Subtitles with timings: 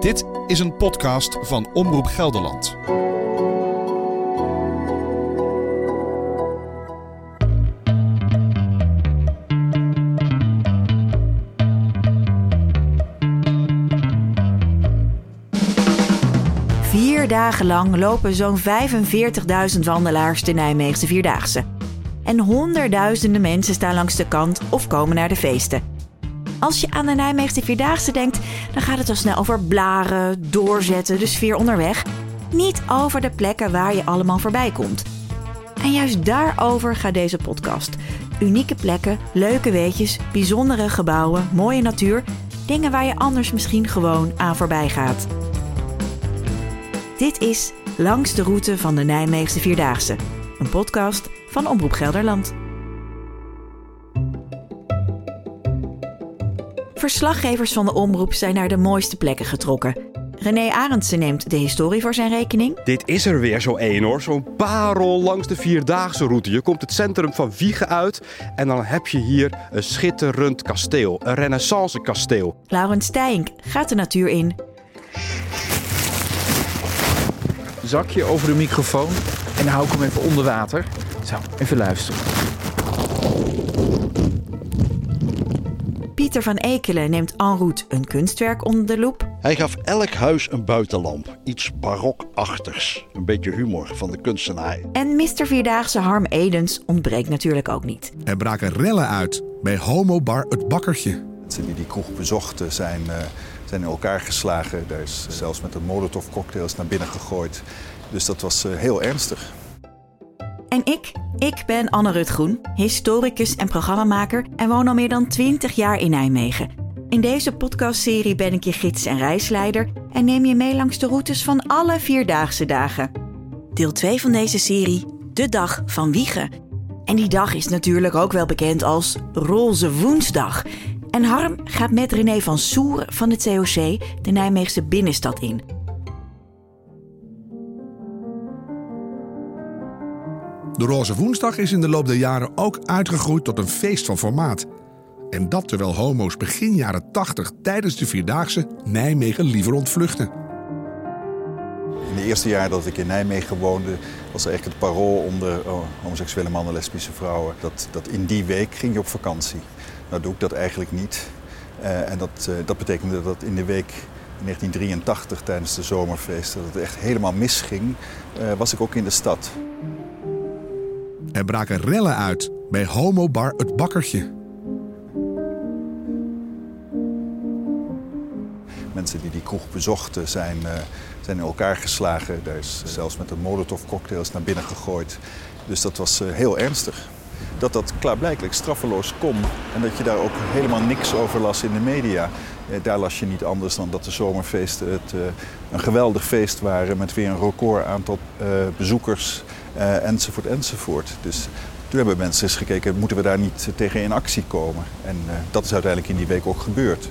[0.00, 2.76] Dit is een podcast van Omroep Gelderland.
[16.80, 18.64] Vier dagen lang lopen zo'n 45.000
[19.82, 21.64] wandelaars de Nijmeegse Vierdaagse.
[22.24, 25.95] En honderdduizenden mensen staan langs de kant of komen naar de feesten.
[26.66, 28.38] Als je aan de Nijmeegse Vierdaagse denkt,
[28.72, 32.04] dan gaat het al snel over blaren, doorzetten, de sfeer onderweg.
[32.52, 35.02] Niet over de plekken waar je allemaal voorbij komt.
[35.82, 37.96] En juist daarover gaat deze podcast.
[38.40, 42.24] Unieke plekken, leuke weetjes, bijzondere gebouwen, mooie natuur.
[42.66, 45.26] Dingen waar je anders misschien gewoon aan voorbij gaat.
[47.18, 50.16] Dit is Langs de route van de Nijmeegse Vierdaagse.
[50.58, 52.65] Een podcast van Omroep Gelderland.
[56.98, 59.96] Verslaggevers van de omroep zijn naar de mooiste plekken getrokken.
[60.38, 62.84] René Arendsen neemt de historie voor zijn rekening.
[62.84, 66.50] Dit is er weer zo één hoor, zo'n parel langs de Vierdaagse route.
[66.50, 68.22] Je komt het centrum van Wiegen uit
[68.54, 72.56] en dan heb je hier een schitterend kasteel, een renaissance kasteel.
[72.66, 74.54] Laurens Stijnk gaat de natuur in.
[77.84, 79.10] Zakje over de microfoon
[79.58, 80.84] en hou ik hem even onder water.
[81.24, 82.20] Zo, even luisteren.
[86.26, 89.28] Pieter van Ekelen neemt en route een kunstwerk onder de loep.
[89.40, 91.38] Hij gaf elk huis een buitenlamp.
[91.44, 93.06] Iets barokachtigs.
[93.12, 94.78] Een beetje humor van de kunstenaar.
[94.92, 95.46] En Mr.
[95.46, 98.12] Vierdaagse Harm Edens ontbreekt natuurlijk ook niet.
[98.24, 101.24] Er braken rellen uit bij Homo Bar Het Bakkertje.
[101.40, 103.14] Mensen die die kroeg bezochten zijn, uh,
[103.64, 104.84] zijn in elkaar geslagen.
[104.88, 107.62] Daar is zelfs met een molotov cocktails naar binnen gegooid.
[108.10, 109.52] Dus dat was uh, heel ernstig.
[110.68, 115.72] En ik, ik ben Anne Rutgroen, historicus en programmamaker en woon al meer dan 20
[115.72, 116.70] jaar in Nijmegen.
[117.08, 121.06] In deze podcastserie ben ik je gids en reisleider en neem je mee langs de
[121.06, 123.10] routes van alle vierdaagse dagen.
[123.74, 126.50] Deel 2 van deze serie, de dag van Wiegen.
[127.04, 130.64] En die dag is natuurlijk ook wel bekend als Roze Woensdag.
[131.10, 133.74] En Harm gaat met René van Soeren van het COC
[134.22, 135.75] de Nijmeegse binnenstad in.
[140.76, 144.18] De Roze Woensdag is in de loop der jaren ook uitgegroeid tot een feest van
[144.18, 144.66] formaat.
[145.30, 150.30] En dat terwijl homo's begin jaren 80 tijdens de Vierdaagse Nijmegen liever ontvluchten.
[152.10, 153.96] In de eerste jaar dat ik in Nijmegen woonde,
[154.32, 157.54] was er echt het parool onder oh, homoseksuele mannen, lesbische vrouwen.
[157.60, 159.60] Dat, dat in die week ging je op vakantie.
[160.10, 161.28] Nou doe ik dat eigenlijk niet.
[161.82, 163.92] Uh, en dat, uh, dat betekende dat in de week
[164.42, 167.94] 1983 tijdens de zomerfeesten, dat het echt helemaal misging,
[168.40, 169.50] uh, was ik ook in de stad.
[171.36, 174.32] Er braken rellen uit bij Homo Bar Het Bakkertje.
[178.92, 180.70] Mensen die die kroeg bezochten zijn, uh,
[181.20, 182.40] zijn in elkaar geslagen.
[182.44, 185.18] Daar is zelfs met een molotov cocktails naar binnen gegooid.
[185.66, 187.08] Dus dat was uh, heel ernstig.
[187.58, 189.36] Dat dat klaarblijkelijk straffeloos kon
[189.74, 192.30] en dat je daar ook helemaal niks over las in de media.
[192.70, 195.20] Eh, daar las je niet anders dan dat de zomerfeesten het, uh,
[195.72, 198.46] een geweldig feest waren met weer een record aantal uh,
[198.76, 199.42] bezoekers
[200.02, 201.16] enzovoort enzovoort.
[201.22, 201.48] Dus
[201.88, 204.84] toen hebben mensen eens gekeken, moeten we daar niet tegen in actie komen?
[205.04, 205.16] En
[205.50, 207.08] dat is uiteindelijk in die week ook gebeurd.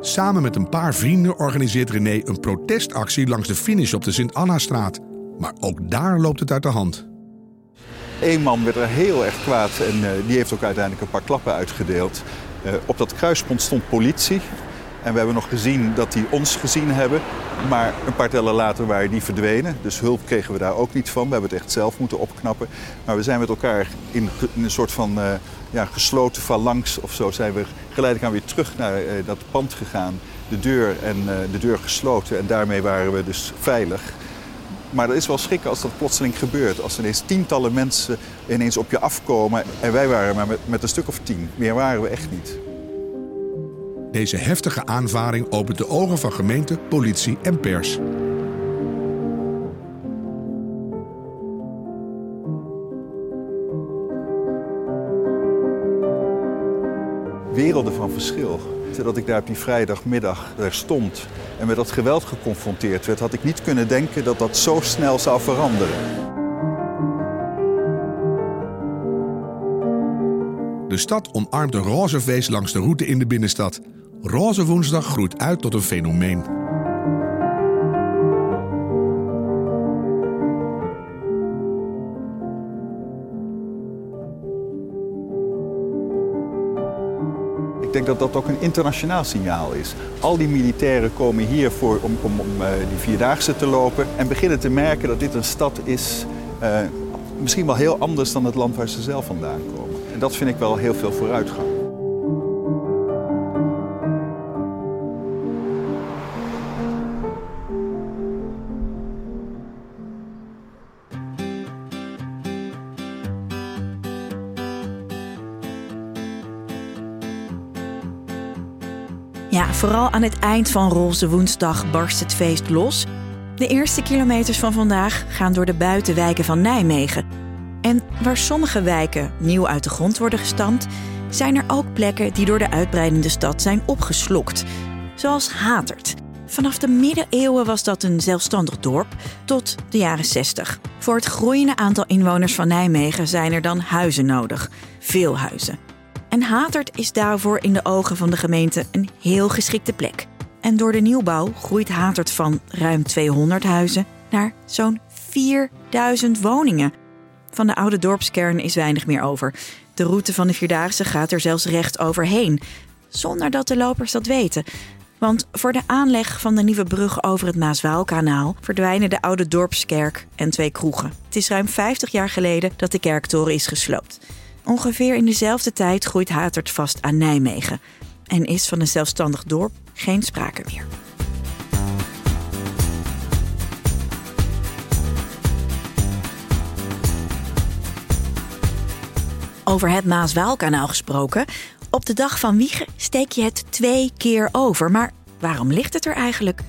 [0.00, 5.00] Samen met een paar vrienden organiseert René een protestactie langs de finish op de Sint-Anna-straat.
[5.38, 7.06] Maar ook daar loopt het uit de hand.
[8.20, 11.52] Eén man werd er heel erg kwaad en die heeft ook uiteindelijk een paar klappen
[11.52, 12.22] uitgedeeld.
[12.64, 14.40] Uh, op dat kruispunt stond politie.
[15.02, 17.20] En we hebben nog gezien dat die ons gezien hebben.
[17.68, 19.76] Maar een paar tellen later waren die verdwenen.
[19.82, 21.26] Dus hulp kregen we daar ook niet van.
[21.26, 22.68] We hebben het echt zelf moeten opknappen.
[23.04, 24.28] Maar we zijn met elkaar in,
[24.62, 25.24] een soort van uh,
[25.70, 27.30] ja, gesloten phalanx of zo...
[27.30, 30.20] zijn we geleidelijk aan weer terug naar uh, dat pand gegaan.
[30.48, 34.02] De deur, en, de deur gesloten en daarmee waren we dus veilig.
[34.92, 36.80] Maar dat is wel schrikken als dat plotseling gebeurt.
[36.82, 39.64] Als er ineens tientallen mensen ineens op je afkomen...
[39.80, 41.50] en wij waren maar met, met een stuk of tien.
[41.56, 42.58] Meer waren we echt niet.
[44.12, 47.98] Deze heftige aanvaring opent de ogen van gemeente, politie en pers.
[57.52, 58.71] Werelden van verschil.
[58.96, 61.26] Dat ik daar op die vrijdagmiddag stond
[61.58, 65.18] en met dat geweld geconfronteerd werd, had ik niet kunnen denken dat dat zo snel
[65.18, 65.96] zou veranderen.
[70.88, 73.80] De stad omarmt een roze feest langs de route in de binnenstad.
[74.22, 76.61] Roze Woensdag groeit uit tot een fenomeen.
[87.92, 89.94] Ik denk dat dat ook een internationaal signaal is.
[90.20, 92.30] Al die militairen komen hier voor om, om,
[92.60, 96.24] uh, die vierdaagse te lopen en beginnen te merken dat dit een stad is,
[96.62, 96.78] uh,
[97.38, 100.00] misschien wel heel anders dan het land waar ze zelf vandaan komen.
[100.12, 101.71] En dat vind ik wel heel veel vooruitgang.
[119.62, 123.04] Ja, vooral aan het eind van Roze Woensdag barst het feest los.
[123.54, 127.26] De eerste kilometers van vandaag gaan door de buitenwijken van Nijmegen.
[127.80, 130.86] En waar sommige wijken nieuw uit de grond worden gestampt,
[131.30, 134.64] zijn er ook plekken die door de uitbreidende stad zijn opgeslokt.
[135.14, 136.14] Zoals Hatert.
[136.46, 140.78] Vanaf de middeleeuwen was dat een zelfstandig dorp tot de jaren 60.
[140.98, 144.70] Voor het groeiende aantal inwoners van Nijmegen zijn er dan huizen nodig.
[144.98, 145.78] Veel huizen.
[146.32, 150.26] En Hatert is daarvoor in de ogen van de gemeente een heel geschikte plek.
[150.60, 156.92] En door de nieuwbouw groeit Hatert van ruim 200 huizen naar zo'n 4000 woningen.
[157.50, 159.54] Van de oude dorpskern is weinig meer over.
[159.94, 162.60] De route van de Vierdaagse gaat er zelfs recht overheen,
[163.08, 164.64] zonder dat de lopers dat weten.
[165.18, 170.26] Want voor de aanleg van de nieuwe brug over het Maaswaalkanaal verdwijnen de oude dorpskerk
[170.34, 171.12] en twee kroegen.
[171.24, 174.20] Het is ruim 50 jaar geleden dat de kerktoren is gesloopt.
[174.64, 177.80] Ongeveer in dezelfde tijd groeit Hatert vast aan Nijmegen
[178.26, 180.84] en is van een zelfstandig dorp geen sprake meer.
[189.64, 191.44] Over het Maaswaalkanaal gesproken.
[191.90, 194.90] Op de dag van Wiegen steek je het twee keer over.
[194.90, 196.60] Maar waarom ligt het er eigenlijk?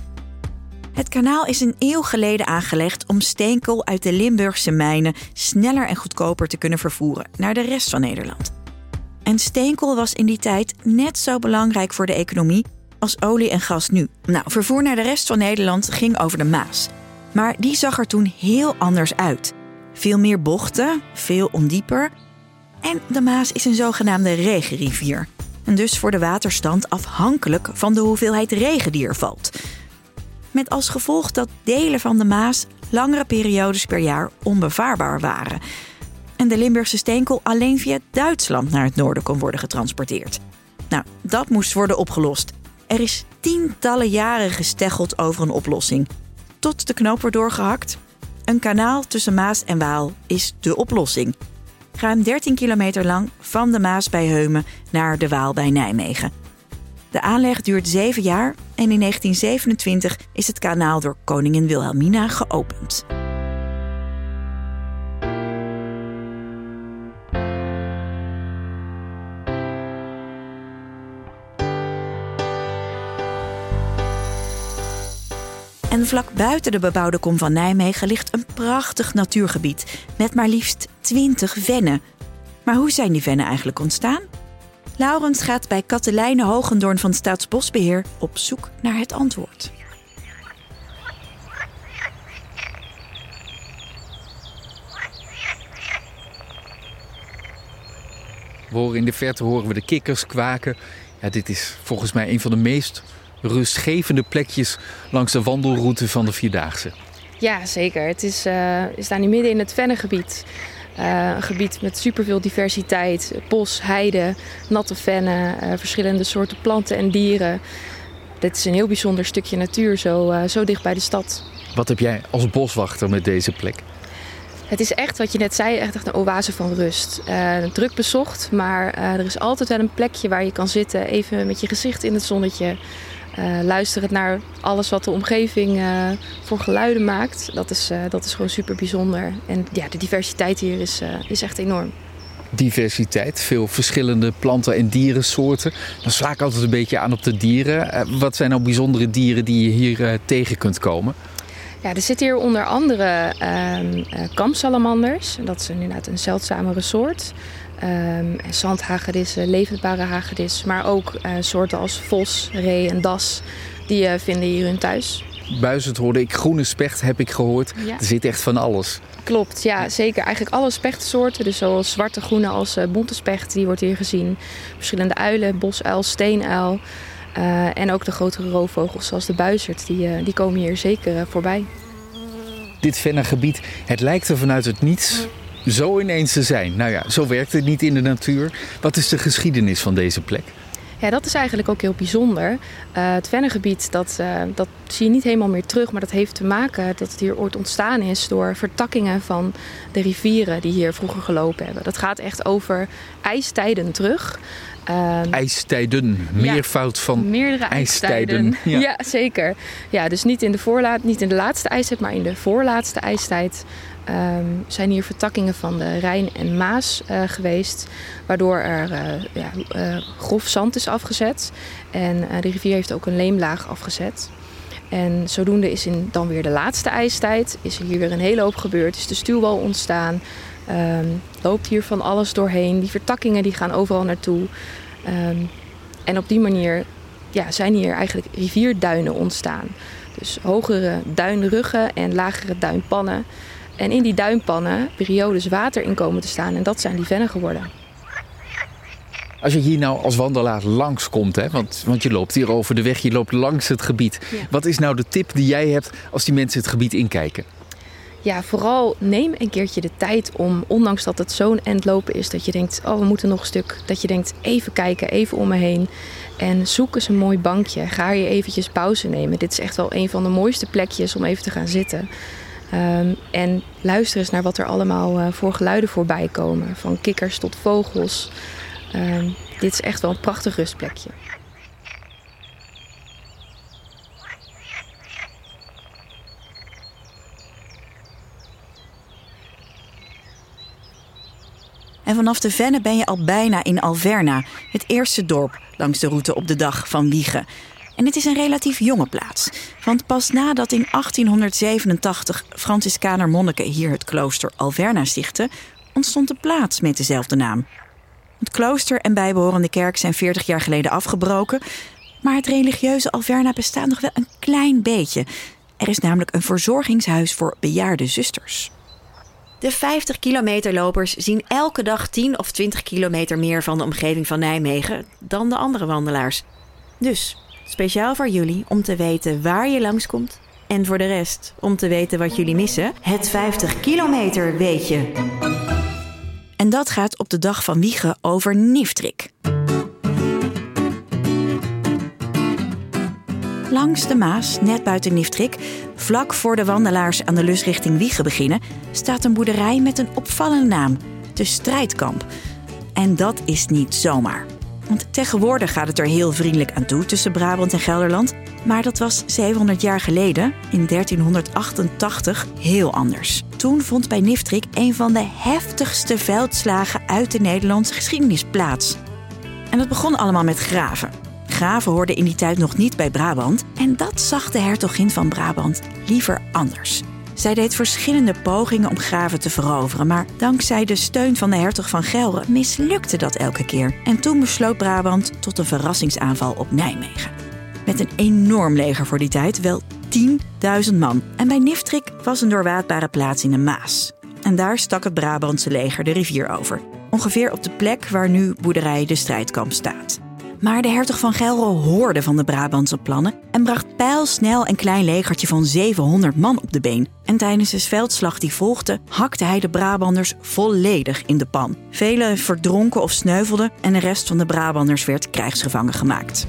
[0.94, 5.96] Het kanaal is een eeuw geleden aangelegd om steenkool uit de Limburgse mijnen sneller en
[5.96, 8.54] goedkoper te kunnen vervoeren naar de rest van Nederland.
[9.24, 12.66] En steenkool was in die tijd net zo belangrijk voor de economie
[13.00, 14.08] als olie en gas nu.
[14.26, 16.88] Nou, vervoer naar de rest van Nederland ging over de Maas.
[17.32, 19.54] Maar die zag er toen heel anders uit.
[19.94, 22.12] Veel meer bochten, veel ondieper.
[22.82, 25.28] En de Maas is een zogenaamde regenrivier.
[25.64, 29.50] En dus voor de waterstand afhankelijk van de hoeveelheid regen die er valt.
[30.54, 35.60] Met als gevolg dat delen van de Maas langere periodes per jaar onbevaarbaar waren.
[36.36, 40.40] En de Limburgse steenkool alleen via Duitsland naar het noorden kon worden getransporteerd.
[40.90, 42.54] Nou, dat moest worden opgelost.
[42.88, 46.08] Er is tientallen jaren gesteggeld over een oplossing.
[46.60, 47.98] Tot de knoop wordt doorgehakt.
[48.46, 51.36] Een kanaal tussen Maas en Waal is de oplossing.
[52.00, 56.43] Ruim 13 kilometer lang van de Maas bij Heumen naar de Waal bij Nijmegen.
[57.14, 63.06] De aanleg duurt zeven jaar en in 1927 is het kanaal door koningin Wilhelmina geopend.
[75.90, 80.88] En vlak buiten de bebouwde kom van Nijmegen ligt een prachtig natuurgebied met maar liefst
[81.02, 82.02] 20 vennen.
[82.64, 84.33] Maar hoe zijn die vennen eigenlijk ontstaan?
[84.98, 89.72] Laurens gaat bij Katelijne Hogendoorn van Staatsbosbeheer op zoek naar het antwoord.
[98.70, 100.78] We horen in de verte horen we de kikkers kwaken.
[101.22, 103.04] Ja, dit is volgens mij een van de meest
[103.42, 104.78] rustgevende plekjes
[105.12, 106.92] langs de wandelroute van de Vierdaagse.
[107.40, 108.08] Ja, zeker.
[108.08, 108.54] Het is, uh,
[108.96, 110.46] we staan hier midden in het Vennengebied.
[111.00, 113.34] Uh, een gebied met superveel diversiteit.
[113.50, 114.36] Bos, heide,
[114.70, 117.62] natte vennen, uh, verschillende soorten planten en dieren.
[118.40, 121.44] Dit is een heel bijzonder stukje natuur, zo, uh, zo dicht bij de stad.
[121.76, 123.76] Wat heb jij als boswachter met deze plek?
[124.68, 127.22] Het is echt, wat je net zei, echt een oase van rust.
[127.74, 131.08] druk bezocht, maar er is altijd wel een plekje waar je kan zitten.
[131.08, 132.76] Even met je gezicht in het zonnetje.
[133.40, 136.10] Uh, luisterend naar alles wat de omgeving uh,
[136.44, 137.50] voor geluiden maakt.
[137.54, 139.34] Dat is, uh, dat is gewoon super bijzonder.
[139.46, 141.92] En ja, de diversiteit hier is, is echt enorm.
[142.50, 145.72] Diversiteit, veel verschillende planten- en dierensoorten.
[146.02, 148.08] Dan sla ik altijd een beetje aan op de dieren.
[148.20, 151.14] wat zijn nou bijzondere dieren die je hier tegen kunt komen?
[151.82, 155.38] Ja, er zitten hier onder andere ehm, kampsalamanders.
[155.46, 157.34] Dat is inderdaad een zeldzamere soort.
[157.84, 163.42] Um, zandhagedissen, levendbare hagedis, maar ook uh, soorten als vos, ree en das,
[163.88, 165.24] die uh, vinden hier hun thuis.
[165.62, 167.74] Buizerd hoorde ik, groene specht heb ik gehoord.
[167.86, 167.98] Ja.
[168.00, 169.00] Er zit echt van alles.
[169.24, 170.24] Klopt, ja zeker.
[170.24, 174.38] Eigenlijk alle spechtsoorten, dus zowel zwarte, groene als uh, bonte specht, die wordt hier gezien.
[174.76, 176.80] Verschillende uilen, bosuil, steenuil
[177.74, 181.66] en ook de grotere roofvogels zoals de buizerd, die, die komen hier zeker voorbij.
[182.80, 185.28] Dit vennengebied, het lijkt er vanuit het niets
[185.68, 186.76] zo ineens te zijn.
[186.76, 188.52] Nou ja, zo werkt het niet in de natuur.
[188.82, 190.44] Wat is de geschiedenis van deze plek?
[191.04, 192.52] Ja, dat is eigenlijk ook heel bijzonder.
[192.52, 192.58] Uh,
[193.14, 195.92] het Vennegebied, dat, uh, dat zie je niet helemaal meer terug.
[195.92, 199.54] Maar dat heeft te maken dat het hier ooit ontstaan is door vertakkingen van
[199.92, 201.84] de rivieren die hier vroeger gelopen hebben.
[201.84, 202.88] Dat gaat echt over
[203.22, 204.40] ijstijden terug.
[204.90, 208.46] Uh, ijstijden, meervoud ja, van meerdere ijstijden.
[208.46, 208.72] ijstijden.
[208.72, 208.80] Ja.
[208.80, 209.00] ja.
[209.06, 209.56] zeker.
[209.90, 213.00] Ja, dus niet in, de voorlaat, niet in de laatste ijstijd, maar in de voorlaatste
[213.00, 213.66] ijstijd
[214.10, 217.88] um, zijn hier vertakkingen van de Rijn en Maas uh, geweest.
[218.26, 221.52] Waardoor er uh, ja, uh, grof zand is afgezet.
[221.92, 224.30] En de rivier heeft ook een leemlaag afgezet.
[224.90, 228.42] En zodoende is in dan weer de laatste ijstijd is er hier weer een hele
[228.42, 228.96] hoop gebeurd.
[228.96, 230.22] Is de stuwwal ontstaan.
[230.70, 232.80] Um, loopt hier van alles doorheen.
[232.80, 234.42] Die vertakkingen die gaan overal naartoe.
[235.08, 235.50] Um,
[236.04, 236.86] en op die manier
[237.30, 239.68] ja, zijn hier eigenlijk rivierduinen ontstaan.
[240.18, 243.26] Dus hogere duinruggen en lagere duinpannen.
[243.76, 246.56] En in die duinpannen periodes water in komen te staan.
[246.56, 247.62] En dat zijn die vennen geworden.
[249.42, 252.82] Als je hier nou als wandelaar langskomt, hè, want, want je loopt hier over de
[252.82, 254.20] weg, je loopt langs het gebied.
[254.50, 257.44] Wat is nou de tip die jij hebt als die mensen het gebied inkijken?
[258.22, 262.46] Ja, vooral neem een keertje de tijd om, ondanks dat het zo'n endlopen is, dat
[262.46, 263.78] je denkt, oh we moeten nog een stuk.
[263.86, 265.88] Dat je denkt, even kijken, even om me heen.
[266.38, 267.88] En zoek eens een mooi bankje.
[267.88, 269.40] Ga je eventjes pauze nemen.
[269.40, 272.10] Dit is echt wel een van de mooiste plekjes om even te gaan zitten.
[272.74, 276.76] Um, en luister eens naar wat er allemaal uh, voor geluiden voorbij komen.
[276.76, 278.32] Van kikkers tot vogels.
[278.96, 281.10] Um, dit is echt wel een prachtig rustplekje.
[292.04, 296.08] En vanaf de Venne ben je al bijna in Alverna, het eerste dorp langs de
[296.08, 297.46] route op de dag van Wiegen.
[297.96, 299.50] En het is een relatief jonge plaats.
[299.84, 305.50] Want pas nadat in 1887 Franciscaner monniken hier het klooster Alverna stichten,
[305.94, 307.66] ontstond de plaats met dezelfde naam.
[308.40, 311.62] Het klooster en bijbehorende kerk zijn 40 jaar geleden afgebroken,
[312.22, 315.26] maar het religieuze Alverna bestaat nog wel een klein beetje.
[315.78, 318.72] Er is namelijk een verzorgingshuis voor bejaarde zusters.
[319.60, 324.28] De 50 kilometer lopers zien elke dag 10 of 20 kilometer meer van de omgeving
[324.28, 326.44] van Nijmegen dan de andere wandelaars.
[327.00, 327.38] Dus
[327.74, 330.40] Speciaal voor jullie om te weten waar je langskomt.
[330.68, 332.94] En voor de rest om te weten wat jullie missen.
[333.02, 335.12] Het 50 kilometer weet je.
[336.56, 339.30] En dat gaat op de dag van Wiegen over Niftrik.
[343.70, 345.58] Langs de Maas, net buiten Niftrik,
[345.96, 348.60] vlak voor de wandelaars aan de lus richting Wiegen beginnen,
[348.92, 350.98] staat een boerderij met een opvallende naam:
[351.34, 352.26] de Strijdkamp.
[352.94, 354.46] En dat is niet zomaar.
[354.88, 358.34] Want tegenwoordig gaat het er heel vriendelijk aan toe tussen Brabant en Gelderland.
[358.64, 363.44] Maar dat was 700 jaar geleden, in 1388, heel anders.
[363.56, 368.98] Toen vond bij Niftrik een van de heftigste veldslagen uit de Nederlandse geschiedenis plaats.
[369.70, 371.12] En dat begon allemaal met graven.
[371.48, 373.64] Graven hoorden in die tijd nog niet bij Brabant.
[373.76, 377.02] En dat zag de hertogin van Brabant liever anders.
[377.34, 381.90] Zij deed verschillende pogingen om graven te veroveren, maar dankzij de steun van de hertog
[381.90, 383.96] van Gelre mislukte dat elke keer.
[384.04, 387.32] En toen besloot Brabant tot een verrassingsaanval op Nijmegen.
[387.86, 389.82] Met een enorm leger voor die tijd, wel
[390.90, 391.22] 10.000 man.
[391.36, 394.12] En bij Niftrik was een doorwaadbare plaats in de Maas.
[394.42, 396.82] En daar stak het Brabantse leger de rivier over.
[397.10, 400.20] Ongeveer op de plek waar nu boerderij de strijdkamp staat.
[400.64, 405.06] Maar de hertog van Gelre hoorde van de Brabantse plannen en bracht pijlsnel een klein
[405.06, 407.08] legertje van 700 man op de been.
[407.24, 411.78] En tijdens de veldslag die volgde, hakte hij de Brabanders volledig in de pan.
[411.90, 416.48] Velen verdronken of sneuvelden en de rest van de Brabanders werd krijgsgevangen gemaakt.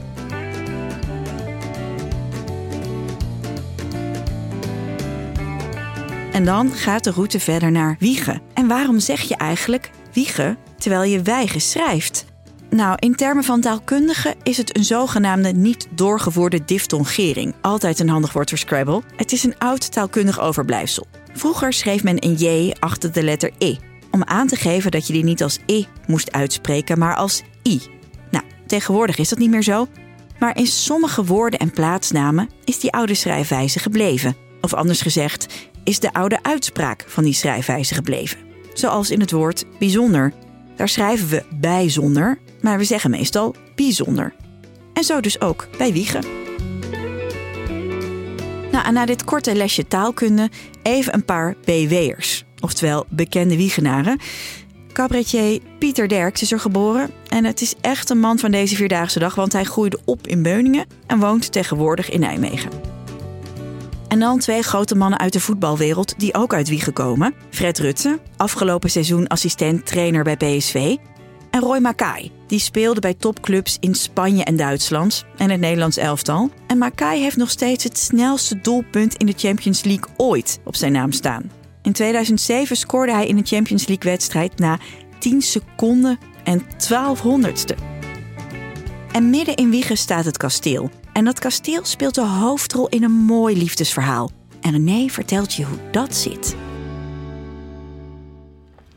[6.32, 8.42] En dan gaat de route verder naar Wiegen.
[8.52, 12.32] En waarom zeg je eigenlijk Wiegen terwijl je Wijgen schrijft?
[12.74, 17.54] Nou, in termen van taalkundigen is het een zogenaamde niet doorgevoerde diftongering.
[17.60, 19.02] Altijd een handig woord voor Scrabble.
[19.16, 21.06] Het is een oud taalkundig overblijfsel.
[21.32, 23.76] Vroeger schreef men een J achter de letter E.
[24.10, 27.80] Om aan te geven dat je die niet als E moest uitspreken, maar als I.
[28.30, 29.86] Nou, tegenwoordig is dat niet meer zo.
[30.38, 34.36] Maar in sommige woorden en plaatsnamen is die oude schrijfwijze gebleven.
[34.60, 35.46] Of anders gezegd,
[35.84, 38.38] is de oude uitspraak van die schrijfwijze gebleven.
[38.72, 40.32] Zoals in het woord bijzonder.
[40.76, 44.34] Daar schrijven we bijzonder, maar we zeggen meestal bijzonder.
[44.92, 46.24] En zo dus ook bij wiegen.
[48.72, 50.50] Nou, en na dit korte lesje taalkunde
[50.82, 54.18] even een paar BW'ers, oftewel bekende wiegenaren.
[54.92, 59.18] Cabaretier Pieter Derks is er geboren en het is echt een man van deze vierdaagse
[59.18, 62.93] dag, want hij groeide op in Beuningen en woont tegenwoordig in Nijmegen.
[64.14, 67.34] En dan twee grote mannen uit de voetbalwereld die ook uit Wiegen komen.
[67.50, 70.96] Fred Rutte, afgelopen seizoen assistent trainer bij PSV
[71.50, 72.30] en Roy Makai.
[72.46, 76.50] Die speelde bij topclubs in Spanje en Duitsland en het Nederlands elftal.
[76.66, 80.92] En Makai heeft nog steeds het snelste doelpunt in de Champions League ooit op zijn
[80.92, 81.50] naam staan.
[81.82, 84.78] In 2007 scoorde hij in een Champions League wedstrijd na
[85.18, 87.74] 10 seconden en 12 honderdste.
[89.12, 90.90] En midden in Wiegen staat het kasteel.
[91.14, 94.30] En dat kasteel speelt de hoofdrol in een mooi liefdesverhaal.
[94.60, 96.56] En René vertelt je hoe dat zit.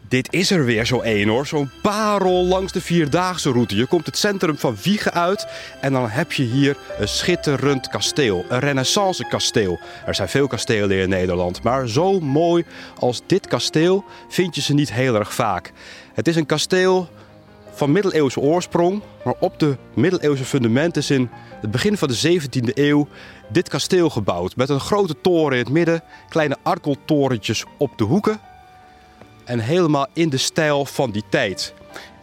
[0.08, 1.48] Dit is er weer zo één hoor.
[1.48, 3.76] Zo'n parel langs de vierdaagse route.
[3.76, 5.48] Je komt het centrum van Wiegen uit
[5.82, 8.46] en dan heb je hier een schitterend kasteel.
[8.50, 9.80] Een renaissance kasteel.
[10.06, 12.66] Er zijn veel kastelen in Nederland, maar zo mooi
[13.00, 15.72] als dit kasteel vind je ze niet heel erg vaak.
[16.14, 17.10] Het is een kasteel
[17.78, 21.30] van middeleeuwse oorsprong, maar op de middeleeuwse fundamenten is in
[21.62, 23.08] het begin van de 17e eeuw
[23.50, 24.56] dit kasteel gebouwd.
[24.56, 28.40] Met een grote toren in het midden, kleine arkeltorentjes op de hoeken
[29.46, 31.74] en helemaal in de stijl van die tijd.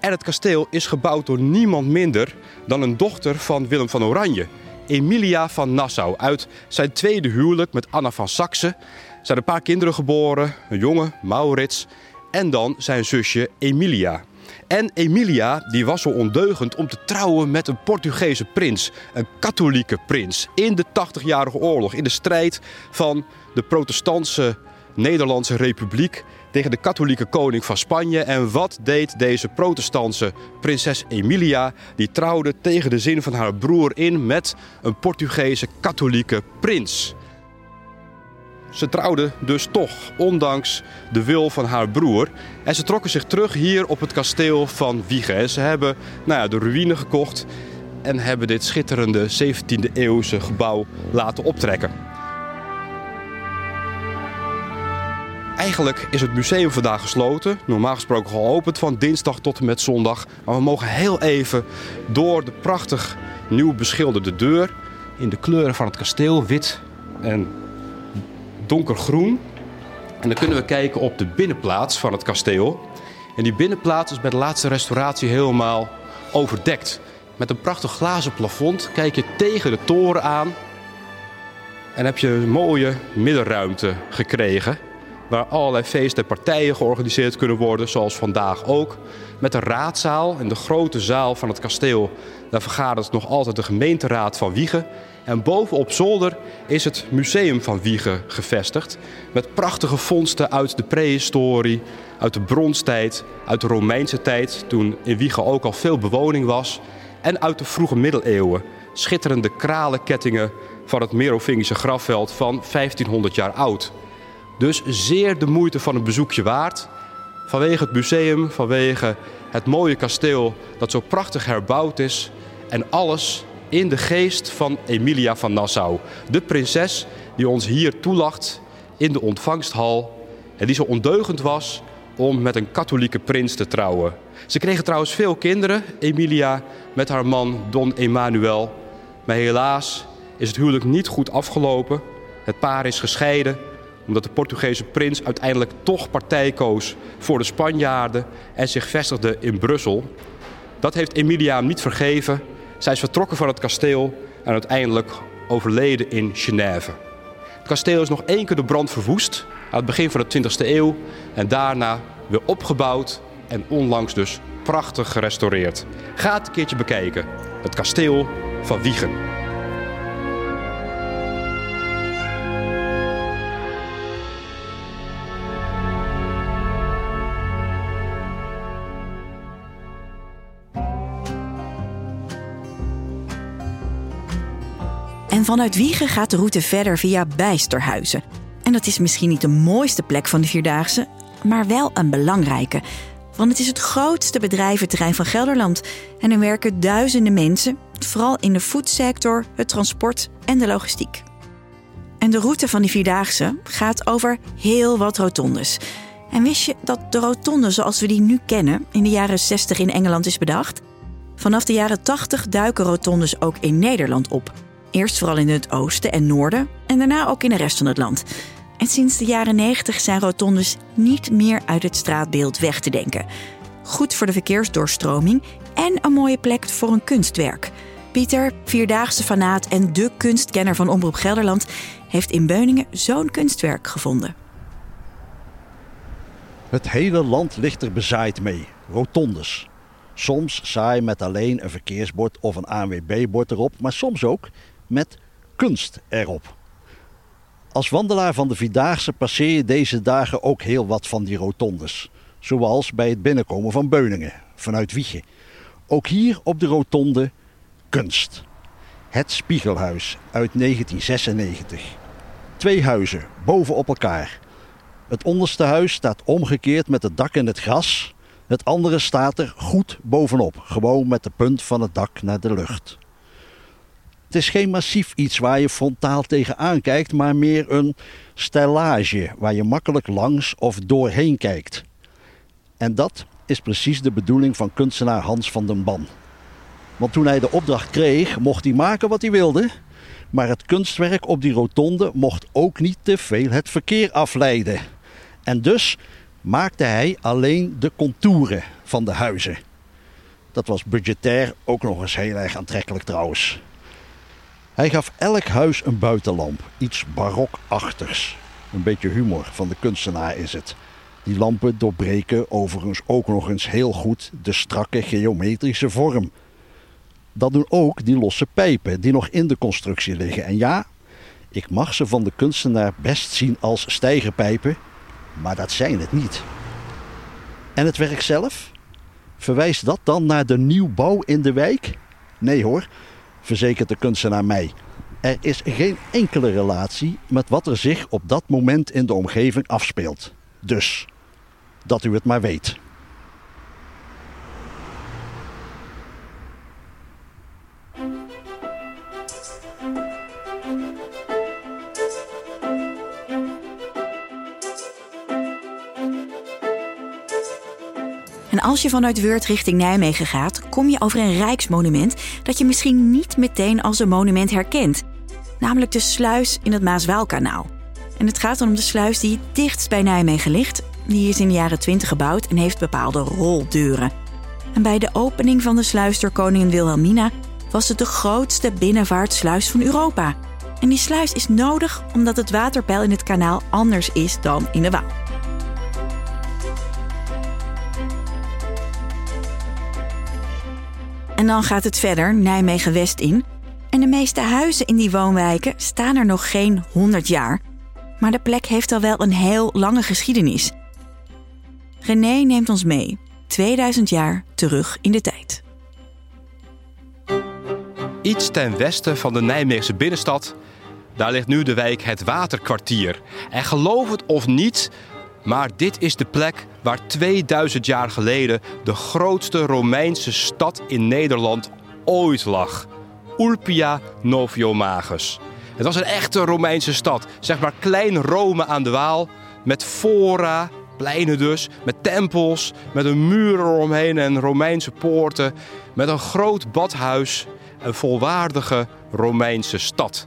[0.01, 2.35] En het kasteel is gebouwd door niemand minder
[2.67, 4.47] dan een dochter van Willem van Oranje,
[4.87, 8.77] Emilia van Nassau, uit zijn tweede huwelijk met Anna van Saxe.
[9.23, 11.87] Zijn een paar kinderen geboren, een jongen, Maurits,
[12.31, 14.25] en dan zijn zusje Emilia.
[14.75, 19.99] En Emilia die was zo ondeugend om te trouwen met een Portugese prins, een katholieke
[20.07, 24.57] prins, in de 80-jarige oorlog, in de strijd van de protestantse
[24.95, 28.21] Nederlandse Republiek tegen de katholieke koning van Spanje.
[28.21, 31.73] En wat deed deze protestantse prinses Emilia?
[31.97, 37.15] Die trouwde tegen de zin van haar broer in met een Portugese katholieke prins.
[38.75, 42.29] Ze trouwden dus toch, ondanks de wil van haar broer.
[42.65, 45.51] En ze trokken zich terug hier op het kasteel van Wiegen.
[45.51, 47.47] Ze hebben nou ja, de ruïne gekocht
[48.03, 51.91] en hebben dit schitterende 17e eeuwse gebouw laten optrekken.
[55.57, 57.59] Eigenlijk is het museum vandaag gesloten.
[57.67, 60.27] Normaal gesproken geopend van dinsdag tot en met zondag.
[60.45, 61.65] Maar we mogen heel even
[62.07, 63.17] door de prachtig
[63.49, 64.75] nieuw beschilderde deur.
[65.17, 66.81] In de kleuren van het kasteel, wit
[67.21, 67.49] en
[68.67, 69.41] donkergroen.
[70.21, 72.81] En dan kunnen we kijken op de binnenplaats van het kasteel.
[73.37, 75.89] En die binnenplaats is bij de laatste restauratie helemaal
[76.33, 77.01] overdekt.
[77.37, 80.55] Met een prachtig glazen plafond kijk je tegen de toren aan.
[81.95, 84.79] En heb je een mooie middenruimte gekregen
[85.35, 88.97] waar allerlei feesten en partijen georganiseerd kunnen worden, zoals vandaag ook.
[89.39, 92.11] Met een raadzaal in de grote zaal van het kasteel.
[92.51, 94.87] Daar vergadert nog altijd de gemeenteraad van Wiegen.
[95.25, 98.99] En bovenop zolder is het museum van Wiegen gevestigd.
[99.33, 101.83] Met prachtige vondsten uit de prehistorie,
[102.19, 106.81] uit de bronstijd, uit de Romeinse tijd, toen in Wiegen ook al veel bewoning was.
[107.21, 108.63] En uit de vroege middeleeuwen.
[108.93, 110.53] Schitterende kralenkettingen
[110.85, 113.93] van het Merovingische grafveld van 1500 jaar oud.
[114.59, 116.89] Dus zeer de moeite van een bezoekje waard.
[117.47, 119.17] Vanwege het museum, vanwege
[119.51, 122.31] het mooie kasteel dat zo prachtig herbouwd is.
[122.69, 125.99] En alles in de geest van Emilia van Nassau.
[126.31, 128.61] De prinses die ons hier toelacht
[128.97, 130.27] in de ontvangsthal.
[130.57, 131.83] En die zo ondeugend was
[132.17, 134.15] om met een katholieke prins te trouwen.
[134.47, 136.63] Ze kregen trouwens veel kinderen, Emilia
[136.93, 138.73] met haar man Don Emanuel.
[139.25, 142.01] Maar helaas is het huwelijk niet goed afgelopen.
[142.45, 143.59] Het paar is gescheiden
[144.07, 149.59] omdat de Portugese prins uiteindelijk toch partij koos voor de Spanjaarden en zich vestigde in
[149.59, 150.15] Brussel.
[150.81, 152.41] Dat heeft Emilia hem niet vergeven.
[152.79, 154.15] Zij is vertrokken van het kasteel
[154.45, 155.11] en uiteindelijk
[155.49, 156.91] overleden in Genève.
[157.45, 160.67] Het kasteel is nog één keer de brand verwoest aan het begin van de 20e
[160.67, 160.97] eeuw
[161.35, 165.85] en daarna weer opgebouwd en onlangs dus prachtig gerestaureerd.
[166.15, 167.27] Ga het een keertje bekijken.
[167.63, 168.29] Het kasteel
[168.63, 169.44] van Wiegen.
[185.35, 188.23] En vanuit Wiegen gaat de route verder via Bijsterhuizen.
[188.63, 191.09] En dat is misschien niet de mooiste plek van de Vierdaagse,
[191.43, 192.83] maar wel een belangrijke.
[193.37, 195.83] Want het is het grootste bedrijventerrein van Gelderland.
[196.21, 201.23] En er werken duizenden mensen, vooral in de foodsector, het transport en de logistiek.
[202.19, 205.79] En de route van die Vierdaagse gaat over heel wat rotondes.
[206.31, 209.79] En wist je dat de rotonde zoals we die nu kennen in de jaren 60
[209.79, 210.81] in Engeland is bedacht?
[211.37, 214.53] Vanaf de jaren 80 duiken rotondes ook in Nederland op.
[214.95, 217.99] Eerst vooral in het oosten en noorden en daarna ook in de rest van het
[217.99, 218.25] land.
[218.77, 223.27] En sinds de jaren 90 zijn rotondes niet meer uit het straatbeeld weg te denken.
[223.83, 225.43] Goed voor de verkeersdoorstroming
[225.75, 227.71] en een mooie plek voor een kunstwerk.
[228.13, 231.67] Pieter, vierdaagse fanaat en de kunstkenner van Omroep Gelderland,
[232.09, 234.35] heeft in Beuningen zo'n kunstwerk gevonden.
[236.69, 239.69] Het hele land ligt er bezaaid mee, rotondes.
[240.15, 244.49] Soms saai met alleen een verkeersbord of een ANWB-bord erop, maar soms ook
[244.87, 245.19] met
[245.57, 246.55] kunst erop.
[247.73, 252.11] Als wandelaar van de Vierdaagse passeer je deze dagen ook heel wat van die rotondes.
[252.39, 255.23] Zoals bij het binnenkomen van Beuningen, vanuit Wiegen.
[255.87, 257.31] Ook hier op de rotonde
[257.89, 258.43] kunst.
[259.09, 261.83] Het Spiegelhuis uit 1996.
[262.57, 264.41] Twee huizen bovenop elkaar.
[265.09, 268.15] Het onderste huis staat omgekeerd met het dak in het gras.
[268.47, 272.55] Het andere staat er goed bovenop, gewoon met de punt van het dak naar de
[272.55, 272.99] lucht.
[274.35, 277.95] Het is geen massief iets waar je frontaal tegenaan kijkt, maar meer een
[278.35, 281.83] stellage waar je makkelijk langs of doorheen kijkt.
[282.77, 286.07] En dat is precies de bedoeling van kunstenaar Hans van den Ban.
[286.97, 289.69] Want toen hij de opdracht kreeg, mocht hij maken wat hij wilde.
[290.31, 294.81] Maar het kunstwerk op die rotonde mocht ook niet te veel het verkeer afleiden.
[295.45, 295.97] En dus
[296.41, 299.59] maakte hij alleen de contouren van de huizen.
[300.53, 303.61] Dat was budgetair ook nog eens heel erg aantrekkelijk trouwens.
[304.75, 308.37] Hij gaf elk huis een buitenlamp, iets barokachtigs.
[308.73, 310.77] Een beetje humor van de kunstenaar is het.
[311.23, 316.31] Die lampen doorbreken overigens ook nog eens heel goed de strakke geometrische vorm.
[317.33, 320.45] Dat doen ook die losse pijpen die nog in de constructie liggen.
[320.45, 320.87] En ja,
[321.49, 324.77] ik mag ze van de kunstenaar best zien als stijgerpijpen,
[325.43, 326.43] maar dat zijn het niet.
[327.75, 328.71] En het werk zelf?
[329.37, 331.99] Verwijst dat dan naar de nieuwbouw in de wijk?
[332.39, 332.89] Nee hoor,
[333.45, 334.73] verzekert de kunstenaar mij.
[335.21, 339.69] Er is geen enkele relatie met wat er zich op dat moment in de omgeving
[339.69, 340.33] afspeelt.
[340.61, 341.07] Dus,
[341.87, 342.77] dat u het maar weet.
[358.55, 362.65] En als je vanuit Weurt richting Nijmegen gaat, kom je over een rijksmonument dat je
[362.65, 365.03] misschien niet meteen als een monument herkent.
[365.59, 367.67] Namelijk de sluis in het Maaswaalkanaal.
[368.19, 370.83] En het gaat dan om de sluis die dichtst bij Nijmegen ligt.
[371.07, 374.13] Die is in de jaren 20 gebouwd en heeft bepaalde roldeuren.
[374.75, 377.31] En bij de opening van de sluis door koningin Wilhelmina
[377.71, 380.37] was het de grootste binnenvaartsluis van Europa.
[380.81, 384.83] En die sluis is nodig omdat het waterpeil in het kanaal anders is dan in
[384.83, 385.24] de Waal.
[391.45, 393.45] En dan gaat het verder Nijmegen-West in.
[393.91, 397.61] En de meeste huizen in die woonwijken staan er nog geen 100 jaar.
[398.19, 400.73] Maar de plek heeft al wel een heel lange geschiedenis.
[402.01, 405.63] René neemt ons mee, 2000 jaar terug in de tijd.
[408.23, 410.55] Iets ten westen van de Nijmeegse binnenstad,
[411.17, 413.21] daar ligt nu de wijk Het Waterkwartier.
[413.51, 414.91] En geloof het of niet,
[415.45, 421.71] maar dit is de plek waar 2000 jaar geleden de grootste Romeinse stad in Nederland
[422.05, 422.87] ooit lag.
[423.39, 425.41] Ulpia Noviomagus.
[425.77, 429.29] Het was een echte Romeinse stad, zeg maar klein Rome aan de Waal,
[429.65, 435.55] met fora, pleinen dus, met tempels, met een muur eromheen en Romeinse poorten,
[435.95, 437.47] met een groot badhuis,
[437.83, 440.27] een volwaardige Romeinse stad.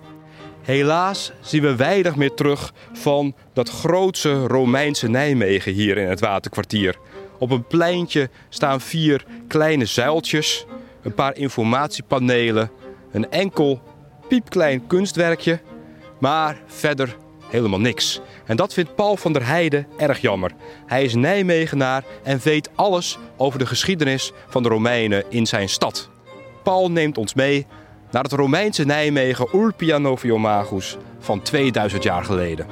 [0.67, 6.95] Helaas zien we weinig meer terug van dat grootse Romeinse Nijmegen hier in het waterkwartier.
[7.39, 10.65] Op een pleintje staan vier kleine zuiltjes,
[11.01, 12.71] een paar informatiepanelen,
[13.11, 13.81] een enkel
[14.27, 15.59] piepklein kunstwerkje,
[16.19, 17.15] maar verder
[17.49, 18.21] helemaal niks.
[18.45, 20.51] En dat vindt Paul van der Heijden erg jammer.
[20.85, 26.09] Hij is Nijmegenaar en weet alles over de geschiedenis van de Romeinen in zijn stad.
[26.63, 27.65] Paul neemt ons mee
[28.11, 32.65] naar het Romeinse Nijmegen Ulpia Noviomagus van 2000 jaar geleden.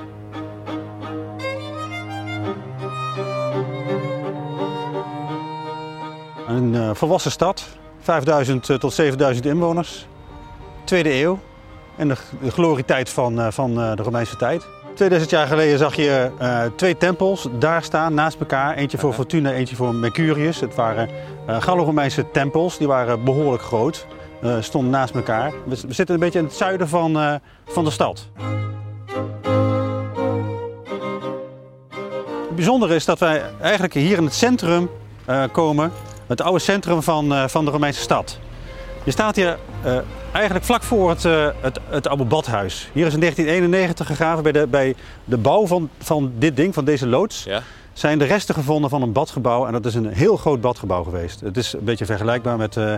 [6.47, 7.67] Een uh, volwassen stad,
[7.99, 10.07] 5000 tot 7000 inwoners,
[10.83, 11.39] tweede eeuw
[11.97, 14.67] en de, de glorietijd van, uh, van de Romeinse tijd.
[14.93, 16.31] 2000 jaar geleden zag je
[16.75, 18.75] twee tempels daar staan naast elkaar.
[18.75, 20.59] Eentje voor Fortuna, eentje voor Mercurius.
[20.59, 21.09] Het waren
[21.47, 24.07] Gallo-Romeinse tempels, die waren behoorlijk groot
[24.59, 25.53] stonden naast elkaar.
[25.65, 28.27] We, zitten een beetje in het zuiden van, uh, van de stad.
[32.47, 34.89] Het bijzondere is dat wij eigenlijk hier in het centrum
[35.29, 35.91] uh, komen.
[36.27, 38.39] Het oude centrum van, van de Romeinse stad.
[39.03, 39.57] Je staat hier
[40.31, 41.23] eigenlijk vlak voor het,
[41.61, 42.89] het, het oude badhuis.
[42.93, 44.95] Hier is in 1991 gegraven bij de, bij
[45.25, 47.43] de bouw van, van dit ding, van deze loods.
[47.43, 47.61] Ja
[47.97, 49.65] zijn de resten gevonden van een badgebouw.
[49.65, 51.39] En dat is een heel groot badgebouw geweest.
[51.39, 52.93] Het is een beetje vergelijkbaar met, uh,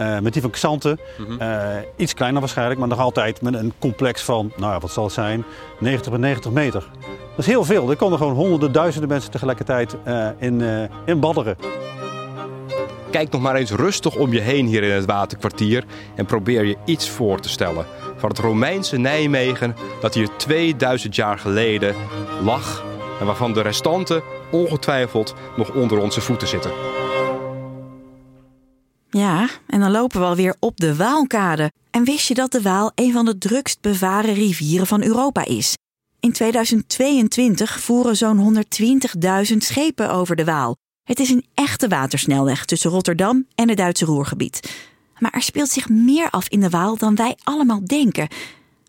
[0.00, 0.98] uh, met die van Xanten.
[1.18, 1.42] Mm -hmm.
[1.42, 5.04] uh, iets kleiner waarschijnlijk, maar nog altijd met een complex van, nou ja, wat zal
[5.04, 5.44] het zijn,
[5.78, 6.88] 90 bij 90 meter.
[7.00, 7.90] Dat is heel veel.
[7.90, 9.96] Er konden gewoon honderden, duizenden mensen tegelijkertijd
[10.38, 11.56] in, in badderen.
[13.10, 15.84] Kijk nog maar eens rustig om je heen hier in het waterkwartier
[16.14, 17.86] en probeer je iets voor te stellen
[18.16, 21.94] van het Romeinse Nijmegen dat hier 2000 jaar geleden
[22.44, 22.84] lag
[23.20, 26.70] en waarvan de restanten ongetwijfeld nog onder onze voeten zitten.
[29.10, 31.72] Ja, en dan lopen we alweer op de Waalkade.
[31.90, 35.76] En wist je dat de Waal een van de drukst bevaren rivieren van Europa is?
[36.20, 38.64] In 2022 voeren zo'n
[39.50, 40.76] 120.000 schepen over de Waal.
[41.04, 44.72] Het is een echte watersnelweg tussen Rotterdam en het Duitse Roergebied.
[45.18, 48.28] Maar er speelt zich meer af in de Waal dan wij allemaal denken.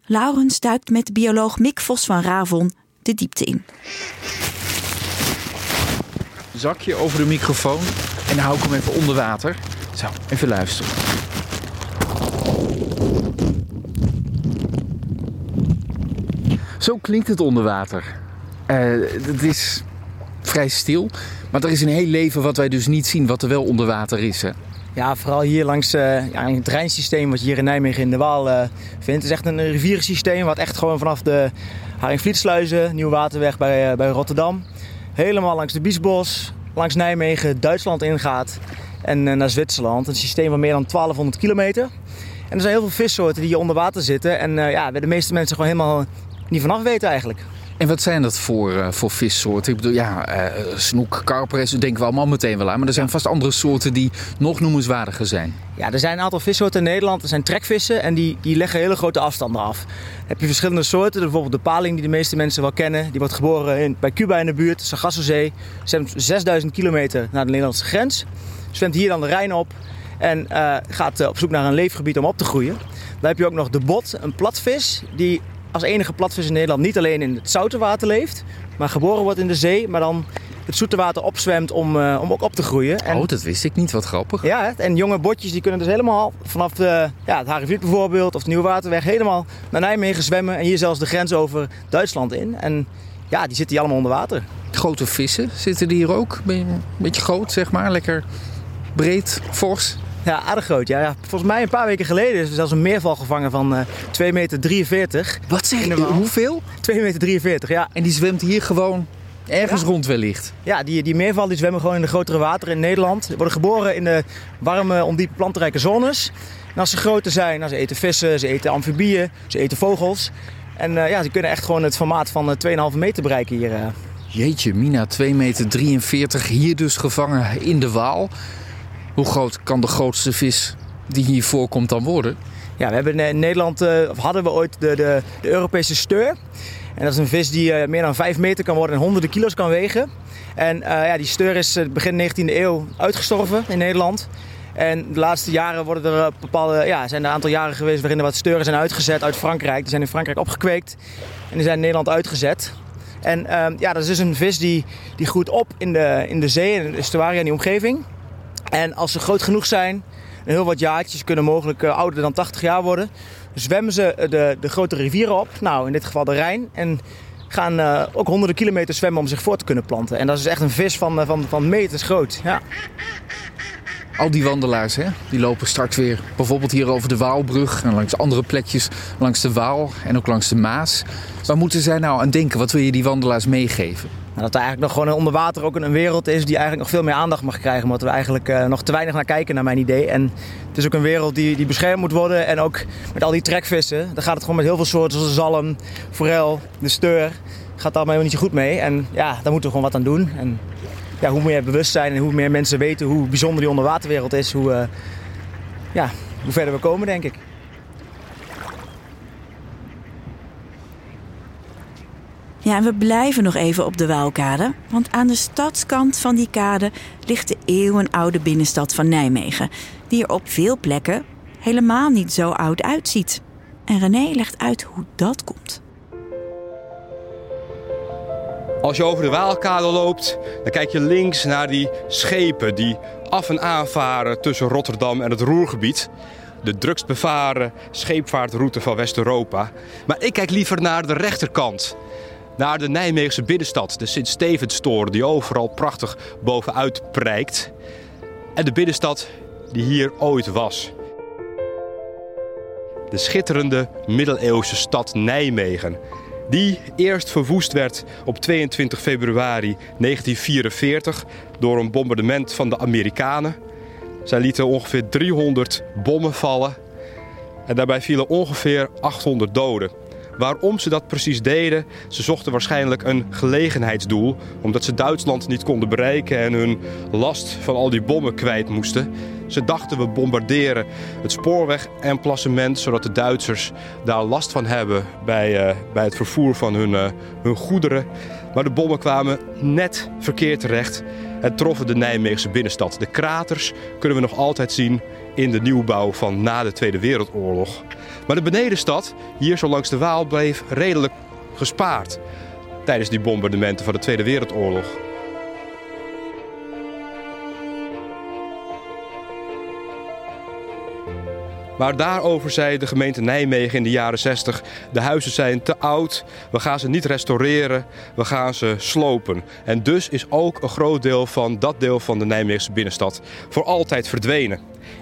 [0.05, 2.71] Laurens duikt met bioloog Mick Vos van Ravon
[3.01, 3.63] de diepte in.
[6.55, 7.79] Zakje over de microfoon
[8.29, 9.55] en hou ik hem even onder water.
[9.95, 10.91] Zo, even luisteren.
[16.79, 18.03] Zo klinkt het onder water.
[18.65, 18.77] Eh,
[19.25, 19.83] het is
[20.41, 21.09] vrij stil,
[21.49, 23.85] maar er is een heel leven wat wij dus niet zien, wat er wel onder
[23.85, 24.43] water is.
[24.93, 28.49] Ja, vooral hier langs ja, het treinsysteem wat je hier in Nijmegen in de Waal
[28.49, 28.59] uh,
[28.99, 29.23] vindt.
[29.23, 31.51] Het is echt een rivierensysteem wat echt gewoon vanaf de
[31.99, 34.63] Haringvlietsluizen, Nieuwe Waterweg bij, bij Rotterdam,
[35.13, 38.59] helemaal langs de Biesbos, langs Nijmegen, Duitsland ingaat
[39.01, 40.07] en naar Zwitserland.
[40.07, 41.83] Een systeem van meer dan 1200 kilometer.
[42.49, 45.07] En er zijn heel veel vissoorten die hier onder water zitten en ja, waar de
[45.07, 46.05] meeste mensen gewoon helemaal
[46.49, 47.45] niet vanaf weten eigenlijk.
[47.77, 49.71] En wat zijn dat voor, uh, voor vissoorten?
[49.71, 52.79] Ik bedoel, ja, uh, snoek, karpers, denken we allemaal meteen wel aan.
[52.79, 55.53] Maar er zijn vast andere soorten die nog noemenswaardiger zijn.
[55.75, 57.21] Ja, er zijn een aantal vissoorten in Nederland.
[57.21, 59.79] Er zijn trekvissen en die, die leggen hele grote afstanden af.
[59.85, 61.21] Dan heb je verschillende soorten.
[61.21, 63.11] Bijvoorbeeld de paling die de meeste mensen wel kennen.
[63.11, 65.53] Die wordt geboren in, bij Cuba in de buurt, Sargassozee.
[65.83, 68.25] Zwemt 6000 kilometer naar de Nederlandse grens.
[68.71, 69.73] Zwemt hier dan de Rijn op.
[70.17, 72.77] En uh, gaat op zoek naar een leefgebied om op te groeien.
[73.19, 75.03] Dan heb je ook nog de bot, een platvis.
[75.15, 75.41] Die
[75.73, 78.43] als enige platvis in Nederland niet alleen in het zoute water leeft,
[78.77, 80.25] maar geboren wordt in de zee, maar dan
[80.65, 82.99] het zoete water opzwemt om, uh, om ook op te groeien.
[82.99, 83.91] En, oh, dat wist ik niet.
[83.91, 84.43] Wat grappig.
[84.43, 88.43] Ja, en jonge botjes die kunnen dus helemaal vanaf de, ja, het Haringvliet bijvoorbeeld of
[88.43, 92.55] de Nieuwe Waterweg helemaal naar Nijmegen zwemmen en hier zelfs de grens over Duitsland in.
[92.59, 92.87] En
[93.29, 94.43] ja, die zitten hier allemaal onder water.
[94.71, 96.41] Grote vissen zitten die hier ook?
[96.45, 97.91] Een beetje groot, zeg maar.
[97.91, 98.23] Lekker
[98.95, 99.97] breed, fors.
[100.31, 100.87] Ja, aardig groot.
[100.87, 101.15] Ja, ja.
[101.19, 104.89] Volgens mij een paar weken geleden is er zelfs een meerval gevangen van uh, 2,43
[104.89, 105.39] meter.
[105.47, 105.93] Wat zeg je?
[105.93, 106.61] Hoeveel?
[106.91, 107.87] 2,43 meter, ja.
[107.93, 109.07] En die zwemt hier gewoon
[109.47, 109.87] ergens ja.
[109.87, 110.53] rond wellicht?
[110.63, 113.25] Ja, die, die meerval die zwemmen gewoon in de grotere wateren in Nederland.
[113.25, 114.23] Ze worden geboren in de
[114.59, 116.31] warme, ondiepe plantenrijke zones.
[116.73, 120.31] En als ze groter zijn, nou, ze eten vissen, ze eten amfibieën, ze eten vogels.
[120.77, 123.71] En uh, ja, ze kunnen echt gewoon het formaat van uh, 2,5 meter bereiken hier.
[124.27, 128.29] Jeetje, Mina, 2,43 meter, hier dus gevangen in de Waal.
[129.13, 130.75] Hoe groot kan de grootste vis
[131.07, 132.37] die hier voorkomt dan worden?
[132.77, 136.27] Ja, we hebben in Nederland, uh, of hadden we ooit de, de, de, Europese steur.
[136.95, 139.29] En dat is een vis die uh, meer dan 5 meter kan worden en honderden
[139.29, 140.09] kilo's kan wegen.
[140.55, 144.27] En ja, die steur is begin 19e eeuw uitgestorven in Nederland.
[144.73, 148.19] En de laatste jaren worden er bepaalde, ja, zijn er een aantal jaren geweest waarin
[148.19, 149.79] er wat steuren zijn uitgezet uit Frankrijk.
[149.79, 150.95] Die zijn in Frankrijk opgekweekt
[151.49, 152.73] en die zijn in Nederland uitgezet.
[153.21, 153.45] En
[153.79, 156.73] ja, dat is dus een vis die, die groeit op in de, in de zee,
[156.73, 158.05] in de estuaria in die omgeving.
[158.73, 160.03] En als ze groot genoeg zijn,
[160.45, 163.09] heel wat jaartjes kunnen mogelijk uh, ouder dan 80 jaar worden,
[163.53, 165.47] zwemmen ze de, de grote rivieren op.
[165.61, 166.69] Nou, in dit geval de Rijn.
[166.71, 166.99] En
[167.47, 170.17] gaan uh, ook honderden kilometers zwemmen om zich voor te kunnen planten.
[170.17, 172.41] En dat is echt een vis van, van, van meters groot.
[172.43, 172.61] Ja.
[174.17, 178.17] Al die wandelaars, hè, die lopen straks weer bijvoorbeeld hier over de Waalbrug en langs
[178.17, 178.87] andere plekjes
[179.19, 181.03] langs de Waal en ook langs de Maas.
[181.45, 182.59] Waar moeten zij nou aan denken?
[182.59, 184.22] Wat wil je die wandelaars meegeven?
[184.41, 187.03] Dat er eigenlijk nog gewoon onder water ook een wereld is die eigenlijk nog veel
[187.03, 187.83] meer aandacht mag krijgen.
[187.83, 190.05] Omdat we eigenlijk uh, nog te weinig naar kijken, naar mijn idee.
[190.05, 190.31] En
[190.67, 192.47] het is ook een wereld die, die beschermd moet worden.
[192.47, 192.79] En ook
[193.13, 195.75] met al die trekvissen, daar gaat het gewoon met heel veel soorten zoals de zalm,
[196.11, 197.31] forel, de steur.
[197.75, 198.79] Gaat daar helemaal niet zo goed mee.
[198.79, 200.29] En ja, daar moeten we gewoon wat aan doen.
[200.37, 200.59] En
[201.19, 204.71] ja, hoe meer bewustzijn en hoe meer mensen weten hoe bijzonder die onderwaterwereld is, hoe,
[204.71, 204.83] uh,
[205.91, 206.09] ja,
[206.43, 207.33] hoe verder we komen, denk ik.
[212.63, 214.73] Ja, en we blijven nog even op de Waalkade.
[214.89, 216.91] Want aan de stadskant van die kade
[217.25, 219.69] ligt de eeuwenoude binnenstad van Nijmegen.
[220.07, 221.25] Die er op veel plekken
[221.59, 223.41] helemaal niet zo oud uitziet.
[223.85, 225.81] En René legt uit hoe dat komt.
[228.81, 232.97] Als je over de Waalkade loopt, dan kijk je links naar die schepen die
[233.29, 236.09] af en aan varen tussen Rotterdam en het Roergebied.
[236.63, 239.71] De drukst bevaren scheepvaartroute van West-Europa.
[240.07, 241.95] Maar ik kijk liever naar de rechterkant
[242.57, 247.71] naar de Nijmeegse binnenstad, de Sint-Stevenstoren, die overal prachtig bovenuit prijkt.
[248.53, 249.27] En de binnenstad
[249.71, 250.91] die hier ooit was.
[253.09, 255.97] De schitterende middeleeuwse stad Nijmegen,
[256.49, 261.25] die eerst verwoest werd op 22 februari 1944
[261.59, 263.55] door een bombardement van de Amerikanen.
[264.23, 266.75] Zij lieten ongeveer 300 bommen vallen.
[267.67, 269.91] En daarbij vielen ongeveer 800 doden.
[270.37, 271.85] Waarom ze dat precies deden?
[272.07, 276.79] Ze zochten waarschijnlijk een gelegenheidsdoel, omdat ze Duitsland niet konden bereiken en hun
[277.11, 279.13] last van al die bommen kwijt moesten.
[279.47, 280.85] Ze dachten we bombarderen
[281.21, 283.71] het spoorwegemplacement, zodat de Duitsers
[284.05, 287.05] daar last van hebben bij, uh, bij het vervoer van hun, uh,
[287.41, 288.05] hun goederen.
[288.53, 291.03] Maar de bommen kwamen net verkeerd terecht
[291.43, 292.95] en troffen de Nijmeegse binnenstad.
[292.99, 295.01] De kraters kunnen we nog altijd zien
[295.35, 297.83] in de nieuwbouw van na de Tweede Wereldoorlog.
[298.27, 301.13] Maar de benedenstad, hier zo langs de Waal, bleef redelijk
[301.55, 302.19] gespaard
[302.85, 304.85] tijdens die bombardementen van de Tweede Wereldoorlog.
[311.77, 316.25] Maar daarover zei de gemeente Nijmegen in de jaren 60: de huizen zijn te oud,
[316.51, 319.43] we gaan ze niet restaureren, we gaan ze slopen.
[319.65, 323.63] En dus is ook een groot deel van dat deel van de Nijmeegse binnenstad voor
[323.63, 324.59] altijd verdwenen.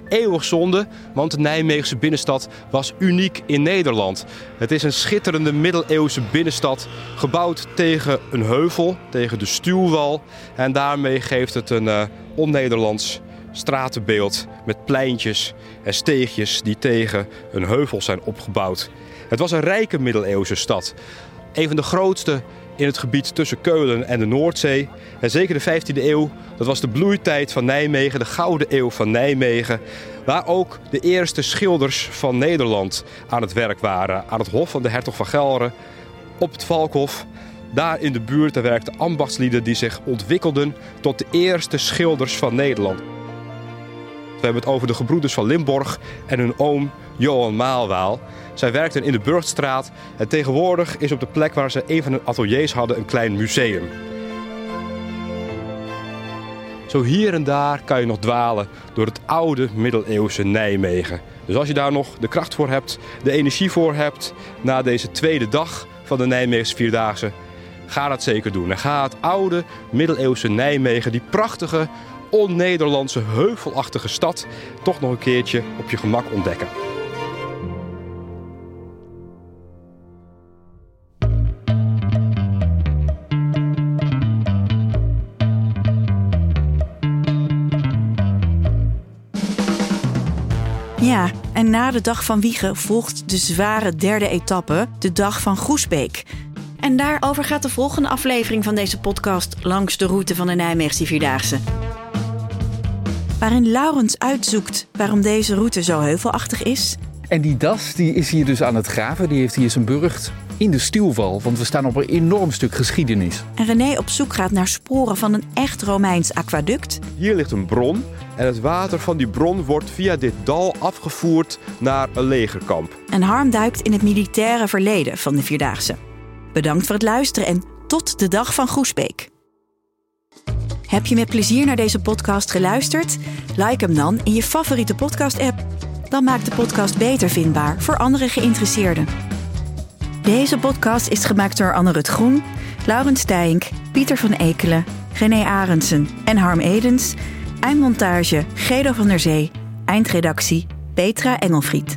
[0.10, 4.26] Eeuwig zonde, want de Nijmeegse binnenstad was uniek in Nederland.
[4.58, 10.24] Het is een schitterende middeleeuwse binnenstad, gebouwd tegen een heuvel, tegen de stuwwal.
[10.56, 12.02] En daarmee geeft het een uh,
[12.36, 18.90] on-Nederlands stratenbeeld met pleintjes en steegjes die tegen een heuvel zijn opgebouwd.
[19.30, 20.94] Het was een rijke middeleeuwse stad.
[21.54, 22.42] Een van de grootste
[22.76, 24.90] in het gebied tussen Keulen en de Noordzee.
[25.20, 29.12] En zeker de 15e eeuw, dat was de bloeitijd van Nijmegen, de gouden eeuw van
[29.12, 29.80] Nijmegen.
[30.26, 34.24] Waar ook de eerste schilders van Nederland aan het werk waren.
[34.30, 35.72] Aan het hof van de hertog van Gelre,
[36.38, 37.26] op het Valkhof.
[37.74, 43.02] Daar in de buurt werkten ambachtslieden die zich ontwikkelden tot de eerste schilders van Nederland.
[44.42, 48.20] We hebben het over de gebroeders van Limborg en hun oom Johan Maalwaal.
[48.54, 52.12] Zij werkten in de Burgstraat en tegenwoordig is op de plek waar ze een van
[52.12, 53.84] hun ateliers hadden een klein museum.
[56.88, 61.22] Zo hier en daar kan je nog dwalen door het oude middeleeuwse Nijmegen.
[61.46, 65.12] Dus als je daar nog de kracht voor hebt, de energie voor hebt na deze
[65.12, 67.32] tweede dag van de Nijmeegse Vierdaagse,
[67.86, 68.72] ga dat zeker doen.
[68.72, 71.88] En ga het oude middeleeuwse Nijmegen, die prachtige
[72.32, 74.46] on-Nederlandse heuvelachtige stad
[74.84, 76.68] toch nog een keertje op je gemak ontdekken.
[91.02, 95.58] Ja, en na de dag van Wiegen volgt de zware derde etappe, de dag van
[95.58, 96.24] Groesbeek.
[96.80, 101.06] En daarover gaat de volgende aflevering van deze podcast langs de route van de Nijmeegse
[101.06, 101.60] Vierdaagse
[103.42, 106.96] waarin Laurens uitzoekt waarom deze route zo heuvelachtig is.
[107.28, 109.30] En die das die is hier dus aan het graven.
[109.30, 112.76] Die heeft hier zijn burcht in de stuwval, want we staan op een enorm stuk
[112.76, 113.44] geschiedenis.
[113.56, 117.00] En René op zoek gaat naar sporen van een echt Romeins aquaduct.
[117.18, 118.04] Hier ligt een bron
[118.36, 122.96] en het water van die bron wordt via dit dal afgevoerd naar een legerkamp.
[123.10, 125.96] En Harm duikt in het militaire verleden van de Vierdaagse.
[126.54, 129.31] Bedankt voor het luisteren en tot de dag van Groesbeek.
[130.92, 133.18] Heb je met plezier naar deze podcast geluisterd?
[133.56, 135.66] Like hem dan in je favoriete podcast-app.
[136.10, 139.08] Dan maakt de podcast beter vindbaar voor andere geïnteresseerden.
[140.22, 142.44] Deze podcast is gemaakt door Anne Rut Groen,
[142.86, 147.14] Laurens Stijnk, Pieter van Ekelen, René Arendsen en Harm Edens.
[147.60, 149.52] Eindmontage Gedo van der Zee.
[149.86, 151.96] Eindredactie Petra Engelfried.